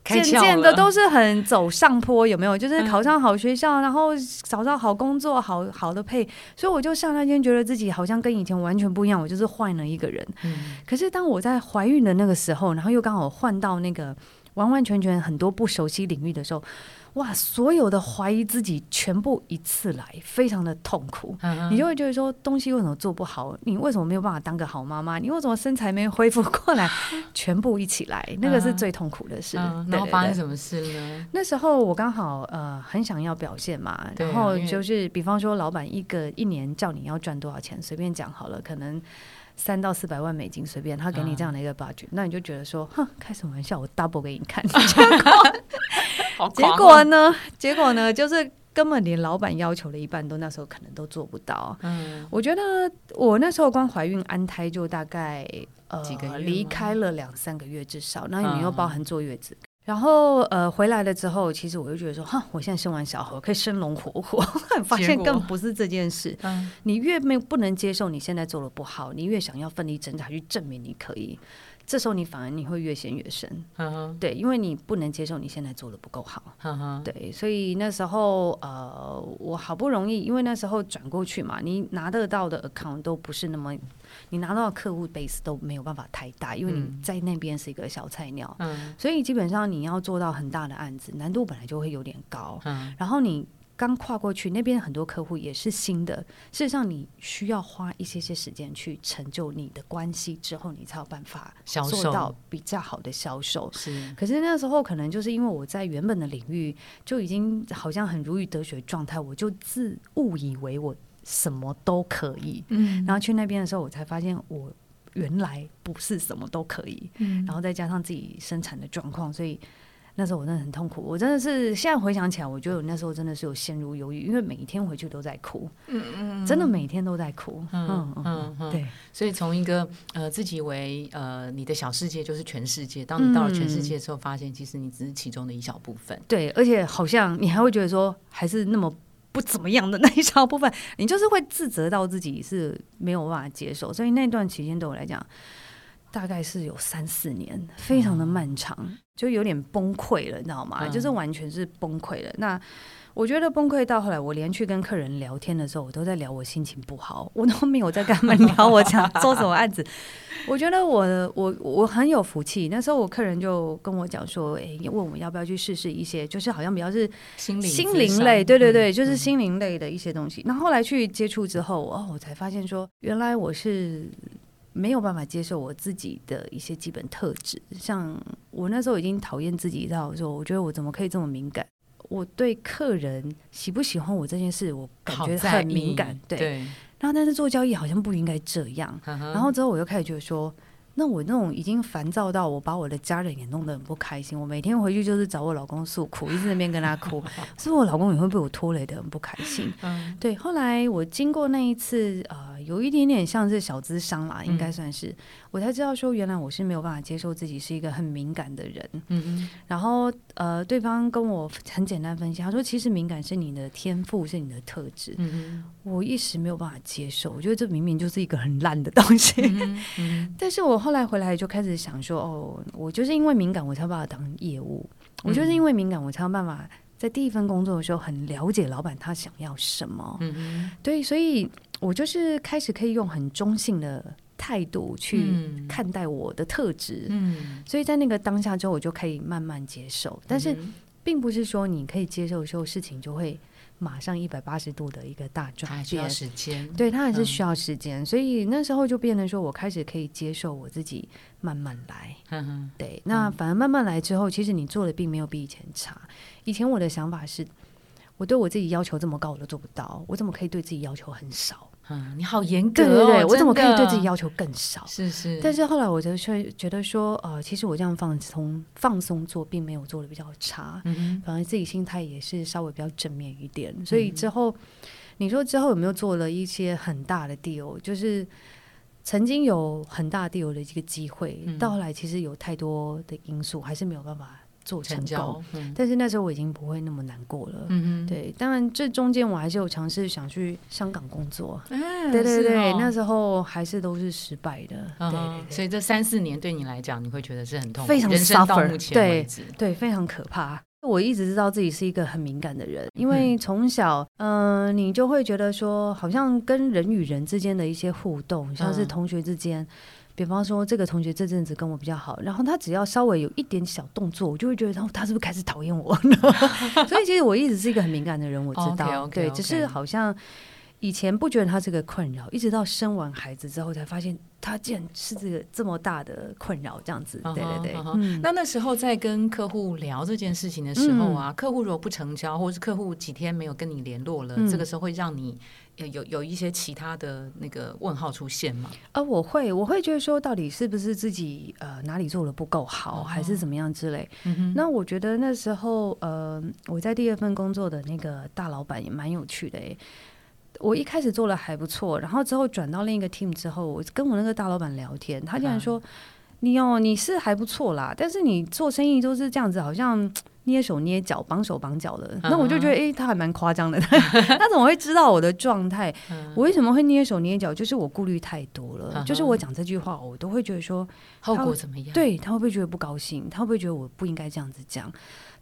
[0.05, 2.57] 渐渐的都是很走上坡，有没有？
[2.57, 4.11] 就是考上好学校，然后
[4.43, 6.27] 找到好工作，好好的配。
[6.57, 10.27] 所以我就上那天觉得自己好像跟以前完全不一样，我就是换了一个人。
[10.87, 14.17] 可是当我在怀孕的那个时候，然后又刚好换到那个
[14.55, 16.63] 完完全全很多不熟悉领域的时候。
[17.15, 17.35] 哇！
[17.35, 21.37] 所有的怀疑自己全部一次来，非常的痛苦。
[21.71, 23.57] 你就会觉得说，东西为什么做不好？
[23.63, 25.19] 你为什么没有办法当个好妈妈？
[25.19, 26.89] 你为什么身材没恢复过来？
[27.35, 29.57] 全部一起来，那个是最痛苦的事。
[29.57, 31.27] 然后发生什么事呢？
[31.33, 39.01] 那时候我刚好呃很想要表现嘛，然后就是比方说，老板一个一年叫你要赚多少钱，随便讲好了，可能
[39.57, 43.79] 三到四百万美金，随便他给你这样的一个 budget，那你就觉得说，哼，开什么玩笑？
[43.79, 44.65] 我 double 给你看。
[46.49, 47.35] 结果呢？
[47.59, 48.13] 结果呢？
[48.13, 51.77] 就是根本连老板要求的一半都那时候可能都做不到。
[51.83, 52.63] 嗯，我觉得
[53.15, 55.47] 我那时候光怀孕安胎就大概
[55.89, 59.57] 呃几个月，离开了两三个月至少，那里面又包含坐月子。
[59.83, 64.41] 然后呃回来了之后，其实我就觉得说，哈，我现在生完小孩可以生龙活虎，
[64.85, 66.37] 发现根本不是这件事。
[66.43, 71.37] 嗯，你越没不能接受你现在做的不好，你越想要奋力挣扎去证明你可以。
[71.91, 73.51] 这时候你反而你会越陷越深，
[74.21, 76.41] 对，因为你不能接受你现在做的不够好，
[77.03, 83.77] 对，所以那时候呃，我好不容易，因为那时候转过去嘛，你拿得到的 account 都不是那么，
[84.29, 93.45] 你拿到的客户 base 都没有办法太大，因为你在那边是一个小菜鸟，嗯，所以基本上你要做到很大的案子，难度本来就会有点高，嗯，然后你。
[93.81, 96.17] 刚跨过去，那边很多客户也是新的。
[96.53, 101.55] 事实上，你需要花一些些时间去成就你的关系，之后你才有办法
[101.89, 103.71] 做到比较好的销售。
[103.73, 112.63] 是，可是那时候可能就是因为我在原本的领域就已经好像很如鱼得水状态，我就自误以为我什么都可以。
[112.69, 114.71] 嗯，然后去那边的时候，我才发现我
[115.15, 117.11] 原来不是什么都可以。
[117.17, 119.59] 嗯，然后再加上自己生产的状况，所以。
[120.21, 138.95] 那时候我真的很痛苦，我真的是现在回想起来，我觉得我那时候真的是有陷入忧郁，因为每一天回去都在哭，嗯嗯，真的每天都在哭，嗯嗯嗯，对，所以从一个呃自己为呃你的小世界就是全世界，当你到了全世界之后，发现其实你只是其中的一小部分，对，而且好像你还会觉得说还是那么
[139.33, 145.25] 不怎么样的那一小部分，你就是会自责到自己是没有办法接受，所以那段期间对我来讲。
[146.13, 148.77] 大概是有三四年，非常的漫长，
[149.17, 150.89] 就有点崩溃了，你知道吗？
[150.89, 152.31] 就是完全是崩溃了。
[152.39, 152.61] 那
[153.15, 159.85] 我觉得崩溃到后来，我连去跟客人聊天的时候，我都在聊我心情不好， 我都没有在跟他们聊我想做什么案子。
[160.47, 162.69] 我觉得我我我很有福气。
[162.69, 170.43] 那时候我客人就跟我讲说，哎，问我要不要去试试一些，就是好像比较是心灵心灵类，对对对，就是心灵类的一些东西。
[170.47, 174.09] 那后来去接触之后，哦，我才发现说，原来我是。
[174.73, 181.67] 没有办法接受我自己的一些基本特质，像我那时候已经讨厌自己到说，我觉得我怎么可以这么敏感？
[182.09, 186.19] 我对客人喜不喜欢我这件事，我感觉很敏感。
[186.27, 186.59] 对，
[186.99, 189.01] 然后但是做交易好像不应该这样。
[189.05, 190.55] 然后之后我又开始觉得说。
[191.01, 197.25] 那我那种已经烦躁到我把我的家人也弄得很不开心，我每天回去就是找我老公诉苦，一直那边跟他哭，
[197.57, 199.73] 所以我老公也会被我拖累的很不开心。
[199.81, 200.35] 嗯，对。
[200.35, 205.17] 后来我经过那一次，呃，有一点点像是小资商啦，应该算是，
[205.51, 208.87] 我才知道说原来我是没有办法接受自己是一个很敏感的人。
[209.09, 209.49] 嗯嗯。
[209.67, 215.15] 然后呃，对方跟我很简单分析，他说其实敏感是你的天赋，是你的特质。
[215.17, 215.65] 嗯嗯。
[215.83, 219.41] 我一时没有办法接受，我觉得这明明就是一个很烂的东西。
[219.97, 220.29] 嗯。
[220.39, 220.90] 但是我后。
[220.91, 224.85] 后来回来就开始想说，哦，我就是因为敏感，我才把它当业务。
[225.23, 230.19] 我就是因为敏感，我才有办法在第一份工作的时候很了解老板他想要什么。
[230.21, 231.49] 嗯对，所以
[231.79, 234.05] 我就是开始可以用很中性的
[234.37, 235.33] 态度去
[235.69, 237.07] 看待我的特质。
[237.09, 240.21] 嗯，所以在那个当下之后，我就可以慢慢接受。
[240.27, 240.57] 但是，
[241.05, 243.39] 并不是说你可以接受的时候，事情就会。
[243.83, 251.09] 马上一百八十度的一个大转变，需要时间，对他还是需要时间，所以那时候就变成说，我开始可以接受我自己
[251.41, 252.15] 慢慢来。
[252.77, 255.99] 对，那反而慢慢来之后，其实你做的并没有比以前差。
[256.45, 257.47] 以前我的想法是，
[258.19, 261.70] 我对我自己要求这么高，我都做不到，我怎么可以对自己要求很少？
[261.91, 264.87] 嗯，你好严格，对对对，我怎么可以对自己要求更少？
[264.87, 265.41] 是是。
[265.43, 273.75] 但是后来我就却觉得说，呃，其实我这样放松放松做，并没有做的比较差，嗯反而自己心态也是稍微比较正面一点。
[273.85, 274.55] 所以之后，
[275.19, 277.79] 你说之后有没有做了一些很大的 deal？
[277.81, 278.27] 就是
[279.03, 284.39] 曾经有很大 deal 的一个机会，到后来其实有太多的因素，还是没有办法。
[284.65, 285.43] 做成功，
[285.75, 287.67] 但是那时候我已经不会那么难过了。
[287.69, 291.61] 嗯对，当然这中间我还是有尝试想去香港工作。
[291.71, 295.11] 嗯，对对对，那时候还是都是失败的。
[295.11, 298.93] 对，所以这三四年对你来讲，你会觉得是很痛，非常 suffer。
[298.93, 300.63] 对对，非常可怕。
[300.83, 309.67] 我一直知道自己是一个很敏感的人，因为从小，嗯，你就会觉得说，好像跟人与人之间的一些互动，像是同学之间。
[310.21, 315.97] 比方说，这个同学这阵子跟我比较好，然后他只要稍微有一点小动作，我就会觉得，他他是不是开始讨厌我？
[316.87, 320.15] 所以其实我一直是一个很敏感的人，我知道，对，只是好像
[320.81, 327.21] 以前不觉得他是个困扰，一直到生完孩子之后才发现，他竟然是这个这么大的困扰，这样子。
[327.35, 328.19] 对对对。
[328.23, 335.39] 那那时候在跟客户聊这件事情的时候啊，客户如果不成交，或者是客户几天没有跟你联络了，这个时候会让你
[335.77, 338.71] 有有一些其他的那个问号出现吗？
[338.93, 344.09] 呃，我会，我会觉得说，到底是不是自己呃哪里做的不够好，还是怎么样之类。
[344.55, 349.77] 那我觉得那时候呃，我在第二份工作的那个大老板也蛮有趣的哎。
[350.61, 355.83] 我一开始做的还不错，然后之后转到另一个 team 之后，我跟我那个大老板聊天，他竟然说
[356.41, 360.11] ：“你哦，你是还不错啦，但是你做生意都是这样子，好像
[360.45, 363.79] 捏手捏脚、绑手绑脚的。”那我就觉得，哎，他还蛮夸张的。
[363.81, 365.95] 他怎么会知道我的状态？
[366.35, 367.55] 我为什么会捏手捏脚？
[367.55, 369.05] 就是我顾虑太多了。
[369.05, 370.87] 就是我讲这句话，我都会觉得说
[371.21, 371.93] 后果怎么样？
[371.93, 373.29] 对他会不会觉得不高兴？
[373.31, 374.93] 他会不会觉得我不应该这样子讲？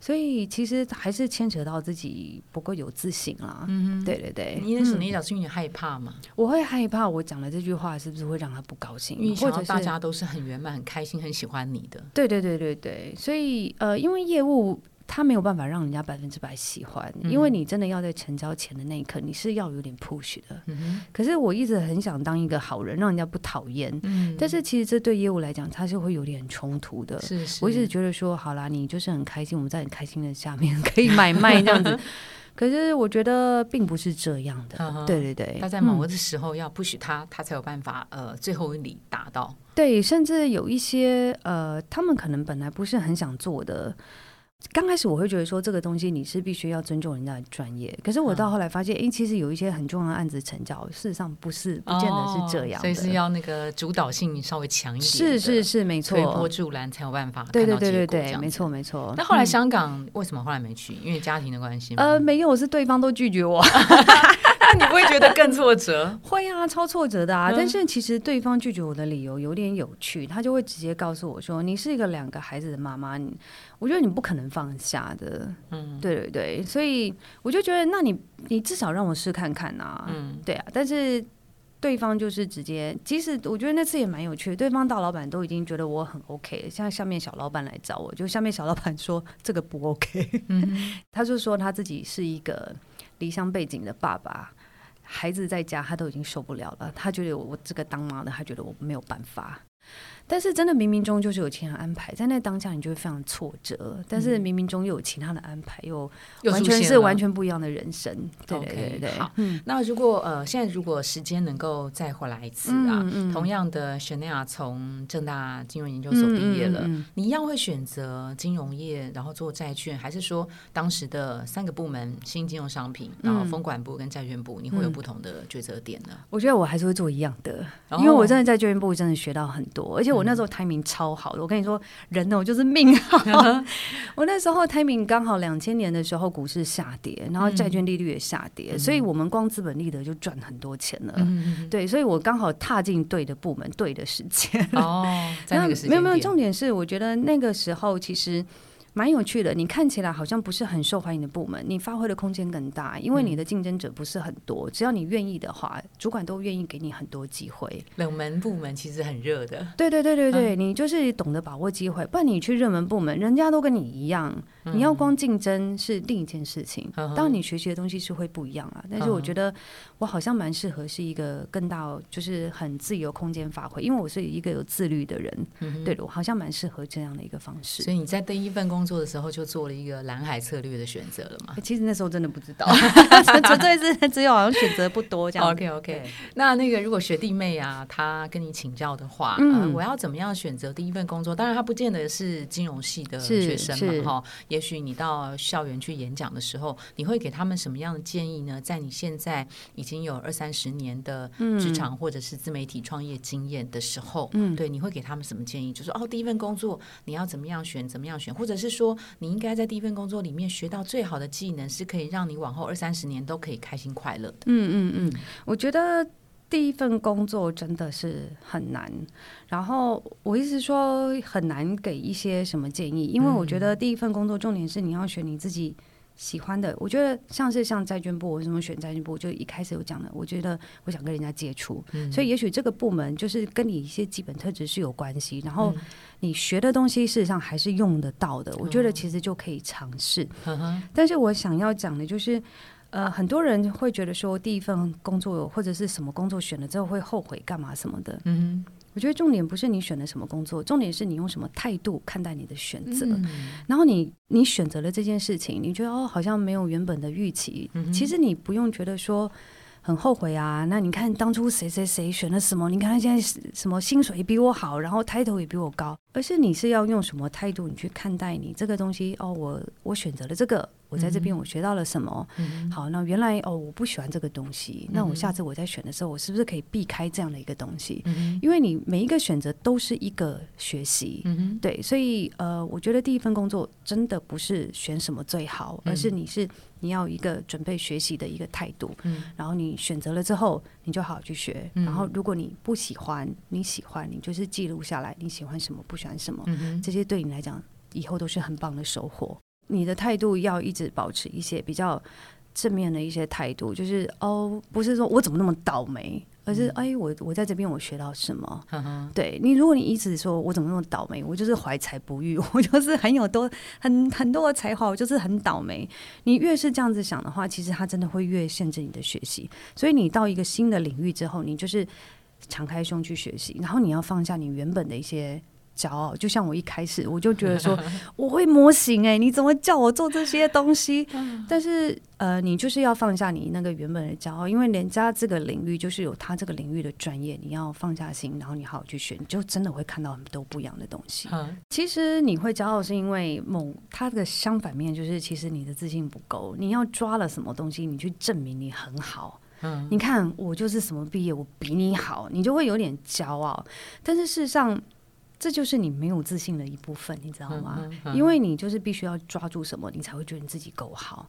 [0.01, 3.65] 所以其实还是牵扯到自己不够有自信啦。
[3.69, 4.61] 嗯，对对对。
[4.63, 6.15] 你那时候你是因为害怕吗？
[6.37, 9.19] 我会害怕，我讲了这句话是不是会让他不高兴？
[9.19, 12.03] 因为想大家都是很圆满、很开心、很喜欢你的。
[12.15, 13.15] 对对对对对。
[13.17, 14.81] 所以呃，因为业务。
[15.11, 20.63] 他没有办法让人家百分之百喜欢，因为你真的要在成交前的那一刻，你是要有点 push 的。
[21.13, 23.91] 可是我一直很想当一个好人，让人家不讨厌。
[24.39, 27.19] 但是其实这对业务来讲，它是会有点冲突的。
[27.23, 31.99] 是是，我一直觉得说，好啦，你就是很开心，我们在很开心的下面可以买卖这样子。
[32.55, 35.05] 可是我觉得并不是这样的。
[35.07, 39.57] 对对对，他在某个时候要 push 他，他才有办法呃最后一里达到。
[39.75, 43.97] 对，甚至有一些呃，他们可能本来不是很想做的。
[44.73, 59.15] 刚开始我会觉得说这个东西你是必须要尊重人家的专业，可是我到后来发现，哎，其实有一些很重要的案子成交，事实上不是，不见得是这样，所以是要那个主导性稍微强一点，是是是，没错，推波助澜才有办法，对对对对对，没错没错。
[59.17, 60.95] 那后来香港为什么后来没去？
[61.03, 63.65] 因为家庭的关系吗呃，没有，是对方都拒绝我。
[64.73, 66.19] 那 你不会觉得更挫折？
[66.23, 67.53] 会啊，超挫折的啊！
[67.55, 73.35] 但是其实对方拒绝我的理由有点有趣，他就会直接告诉我说：“你是一个两个孩子的妈妈，你
[73.79, 80.07] 我觉得你不可能放下的。”嗯，对对对，所以我就觉得，那你你至少让我试看看啊！
[80.09, 80.65] 嗯，对啊。
[80.73, 81.25] 但是
[81.81, 90.43] 对方就是直接，即使我觉得那次也蛮有趣，对方大老板都已经觉得我很 OK 了，像下面小老板来找我，就下面小老板说这个不 OK，
[91.13, 92.75] 他就说他自己是一个
[93.19, 94.53] 离乡背景的爸爸。
[95.11, 96.93] 孩子在家，他都已经受不了了。
[96.95, 99.59] 他觉得我这个当妈的，他觉得我没有办法。
[100.29, 103.99] 但是真的冥冥中就是有其他安排，在那当下你就会非常挫折。
[104.07, 106.09] 但是冥冥中又有其他的安排，又
[106.45, 108.15] 完全是完全不一样的人生。
[108.47, 109.33] 对对对，好。
[109.65, 126.13] 那如果呃，现在如果时间能够再回来一次啊，同样的 Shania 从正大金融研究所毕业了，你一样会选择金融业，然后做债券，还是说当时的三个部门新金融商品，然后风管部跟债券部，你会有不同的抉择点呢？
[126.29, 127.65] 我觉得我还是会做一样的，
[127.99, 130.25] 因为我真的在债券部真的学到很多，而且我。
[130.25, 133.19] 那时候 timing 超好的，我跟你说，人呢，我就是命好。
[134.15, 141.15] 我那时候 timing 刚好两千年的时候股市下跌，然后债券利率也下跌，所以我们光资本利得就赚很多钱了。
[141.71, 144.63] 对，所以我刚好踏进对的部门，对的时间。
[144.73, 145.07] 哦，
[145.47, 148.45] 在那个时间 没有没有，重点是我觉得那个时候其实。
[148.99, 157.85] 蛮有趣的，你看起来好像不是很受欢迎的部门，你发挥的空间更大，因为你的竞争者不是很多，只要你愿意的话，主管都愿意给你很多机会。
[157.95, 164.35] 冷门部门其实很热的，对对对对对，你就是懂得把握机会，不然你去热门部门，人家都跟你一样，
[164.75, 166.91] 你要光竞争是另一件事情。
[166.95, 169.53] 当然你学习的东西是会不一样啊，但是我觉得
[169.99, 175.47] 我好像蛮适合是一个更大，就是很自由空间发挥，因为我是一个有自律的人，
[175.85, 177.83] 对的，我好像蛮适合这样的一个方式。
[177.83, 181.55] 所以你在第一份工作的时候就做了一个蓝海策略的选择了嘛？
[181.63, 182.67] 其实那时候真的不知道，
[183.45, 185.51] 纯粹是只有好像选择不多这样。
[185.51, 186.03] OK OK，
[186.35, 191.35] 那那个如果学弟妹啊，他跟你请教的话，嗯，我要怎么样选择第一份工作？
[191.35, 194.25] 当然他不见得是金融系的学生嘛，哈。
[194.49, 198.61] 也许你到校园去演讲的时候，你会给他们什么样的建议呢？
[198.61, 205.73] 在你现在已经有二三十年的职场或者是自媒体创业经验的时候，嗯，对，你会给他们什么建议？
[205.73, 207.89] 就是哦，第一份工作你要怎么样选？
[207.89, 208.35] 怎么样选？
[208.35, 208.97] 或者是说？
[209.21, 214.39] 你应该在第一份工作里面学到最好的技能，是可以让你往后二三十年都可以开心快乐的。
[214.47, 216.07] 嗯嗯嗯，我觉得
[216.51, 218.91] 第一份工作真的是很难。
[219.49, 225.75] 然后我意思说很难给一些什么建议，因为我觉得第一份工作重点是你要选你自己。
[226.19, 229.17] 喜欢的，我觉得像是像债券部，为什么选债券部？
[229.17, 231.81] 就一开始有讲的，我觉得我想跟人家接触，
[232.13, 235.73] 所以也许这个部门就是跟你一些基本特质是有关系，然后
[236.19, 240.27] 你学的东西事实上还是用得到的，我觉得其实就可以尝试。
[240.93, 242.43] 但是我想要讲的就是。
[242.91, 248.21] 呃，很多人会觉得说第一份工作或者是什么工作选了之后会后悔干嘛什么的。
[248.25, 253.07] 嗯，我觉得重点不是你选了什么工作，重点是你用什么态度看待你的选择。
[253.67, 259.31] 然后你你选择了这件事情，你觉得哦好像没有原本的预期，其实你不用觉得说。
[259.81, 260.67] 很后悔啊！
[260.69, 262.69] 那你看当初谁谁谁选了什么？
[262.69, 263.19] 你看他现在
[263.55, 265.97] 什么薪水比我好，然后 title 也比我高。
[266.13, 269.17] 而是你是要用什么态度你去看待你这个东西？
[269.19, 272.27] 哦，我我选择了这个，我在这边我学到了什么？
[272.71, 278.03] 好，那原来哦我不喜欢这个东西，那我下次我在选的时候，我是不是可以避开这样的一个东西？
[278.43, 281.25] 因为你每一个选择都是一个学习，
[281.61, 286.49] 对，所以呃，我觉得第一份工作真的不是选什么最好，而是你是。
[286.81, 291.69] 你要一个准备学习的一个态度，嗯，然后你选择了之后，你就好好去学。
[291.75, 296.45] 然后如果你不喜欢，你喜欢，你就是记录下来你喜欢什么，不喜欢什么，
[296.81, 297.61] 这些对你来讲
[297.95, 299.37] 以后都是很棒的收获。
[299.69, 302.03] 你的态度要一直保持一些比较
[302.53, 306.23] 正面的一些态度，就是哦，不是说我怎么那么倒霉。
[306.45, 308.65] 而是，哎，我我在这边我学到什么？
[309.15, 313.51] 对你，如果你一直说我怎么那么倒霉，我就是怀才不遇，我就是很有多
[313.81, 315.87] 很很多的才华，我就是很倒霉。
[316.25, 319.51] 你越是这样子想的话，其实它真的会越限制你的学习。
[319.77, 321.87] 所以你到一个新的领域之后，你就是
[322.49, 325.43] 敞开胸去学习，然后你要放下你原本的一些。
[325.79, 327.79] 骄傲，就像我一开始我就觉得说
[328.17, 331.07] 我会模型哎，你怎么叫我做这些东西？
[331.49, 341.29] 但是呃，你就是要放下你那个原本的骄傲，因为人家这个领域就是有他这个领域的专业，你要放下心，然后你好好去学，你就真的会看到很多不一样的东西。
[341.71, 349.41] 其实你会骄傲，是因为某他的相反面就是其实你的自信不够，你要抓了什么东西，你去证明你很好。
[349.61, 353.65] 嗯，你看我就是什么毕业，我比你好，你就会有点骄傲。
[354.03, 354.81] 但是事实上。
[355.39, 357.89] 这就是你没有自信的一部分，你知道吗？
[358.15, 361.29] 因为你就是必须要抓住什么，你才会觉得你自己够好。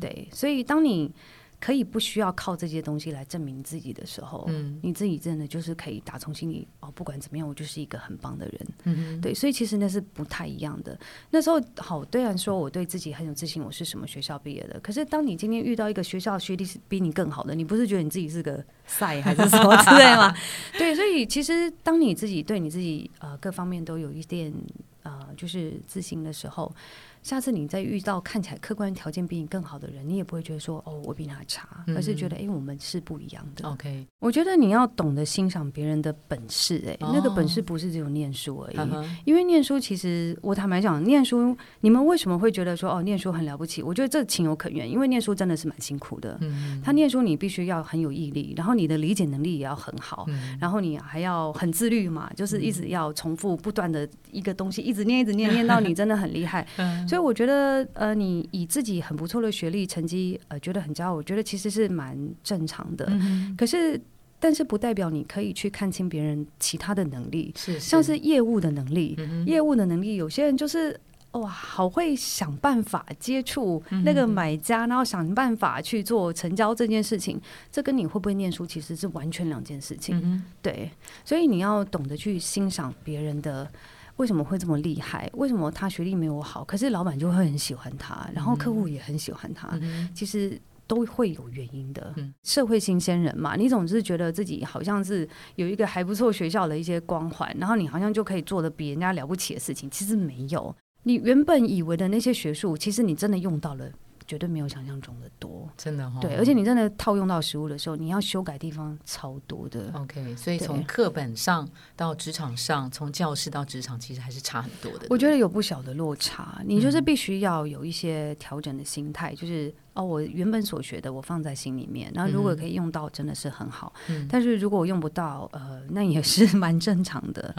[0.00, 1.12] 对，所以当你。
[1.60, 10.98] 可以不需要靠这些东西来证明自己的时候，嗯，你自己真的就是可以打从心里哦，不管怎么样，我就是一个很棒的人，嗯对，所以其实那是不太一样的。
[11.30, 20.32] 那时候好，虽然说我对自己很有自信，我是什么学校毕业的，可是当你今天遇到一个学校学历是比你更好的，你不是觉得你自己是个赛还是什么之类吗？
[20.78, 24.52] 对，所以其实当你自己对你自己呃各方面都有一点
[25.02, 26.72] 呃就是自信的时候。
[27.28, 33.68] 下次你再遇到看起来客观条件比你更好的人，你也不会觉得说哦，我比他差，而是觉得哎，我们是不一样的。
[33.68, 38.78] OK，我觉得你要懂得欣赏别人的本事，哎，那个本事不是只有念书而已。
[39.26, 43.82] 因为念书其实我坦白讲，念书你们为什么会觉得说哦，念书很了不起？
[43.82, 46.38] 我觉得这情有可原，因为念书真的是蛮辛苦的。
[46.40, 50.26] 嗯，他念书你必须要很有毅力，然后你的理解能力也要很好，
[50.58, 56.66] 然后你还要很自律嘛，就是一直要重复不断的一个东西，一直念一直念，念到你真的很厉害。
[57.06, 63.06] 所以我觉得，呃，你以自己很不错的学历成绩，呃，觉得很骄傲，我觉得其实是蛮正常的。
[63.56, 64.00] 可是，
[64.38, 69.16] 但是不代表你可以去看清别人其他的能力，是像是业务的能力，
[69.46, 70.98] 业务的能力，有些人就是
[71.32, 77.40] 哇，好会想办法接触那个买家，然后想办法去做成交这件事情，
[77.70, 80.42] 这跟你会不会念书其实是完全两件事情。
[80.62, 80.90] 对，
[81.24, 83.68] 所以你要懂得去欣赏别人的。
[84.18, 85.28] 为什么会这么厉害？
[85.34, 89.78] 为什么他学历没有好，可是老板就会很喜欢他，然后客户也很喜欢他？
[90.14, 92.14] 其实都会有原因的。
[92.42, 100.74] 社会新鲜人嘛，你总是觉得自己好像是有一个还不错学校的一些光环，然后你好像就可以做的比人家了不起的事情，其实没有。
[101.04, 103.90] 你原本以为的那些学术，其实你真的用到了。
[104.28, 106.20] 绝对没有想象中的多，真的哈。
[106.20, 109.90] 对，而且你真的套用到实物的时候，你要修改地方超多的。
[109.94, 111.66] OK，所以从课本上
[111.96, 115.06] 到职场上，从教室到职场，其实还是差很多的。
[115.08, 119.74] 我觉得有不小的落差，你就是必须要有一些调整的心态，就是。
[119.98, 122.08] 哦，我原本所学的，我放在心里面。
[122.14, 123.92] 然后如果可以用到，真的是很好。
[124.06, 127.52] 嗯，但是如果我用不到，呃，那也是 蛮正常的。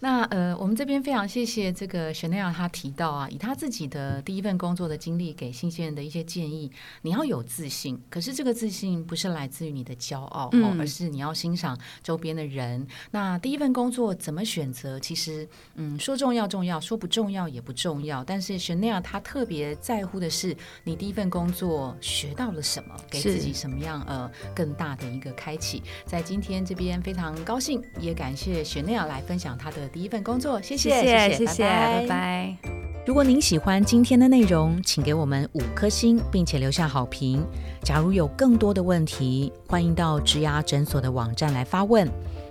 [0.00, 6.70] 那呃，我们这边非常谢谢这个 Chanel，他提到啊，以他自己的第一份工作的经历，给新鲜人的一些建议。
[7.02, 12.86] 你要有自信，可是这个自信不是来自于你的骄傲，哦，而是你要欣赏周边的人。
[13.10, 15.00] 那第一份工作怎么选择？
[15.00, 18.22] 其实，嗯，说重要重要，说不重要也不重要。
[18.22, 21.77] 但是 Chanel 他特别在乎的是你第一份工作。
[21.78, 22.94] 我学到了什么？
[23.08, 25.80] 给自己什么样呃更大的一个开启？
[26.04, 30.60] 在今天这边非常高兴，也感谢雪内尔来分享他的第一份工作。
[30.60, 32.56] 谢谢谢谢谢谢，拜拜。
[33.06, 37.42] 如果您喜欢今天的内容，请给我们五颗星，并且留下好评。
[37.82, 42.06] 假如有更多的问题，欢迎到植牙诊所的网站来发问。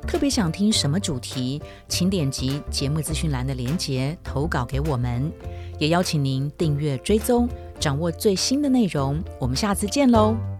[0.07, 5.31] 特别想听什么主题，请点击节目资讯栏的连结投稿给我们。
[5.77, 7.47] 也邀请您订阅追踪。
[7.79, 9.23] 掌握最新的内容。
[9.39, 10.56] 我们下次见喽。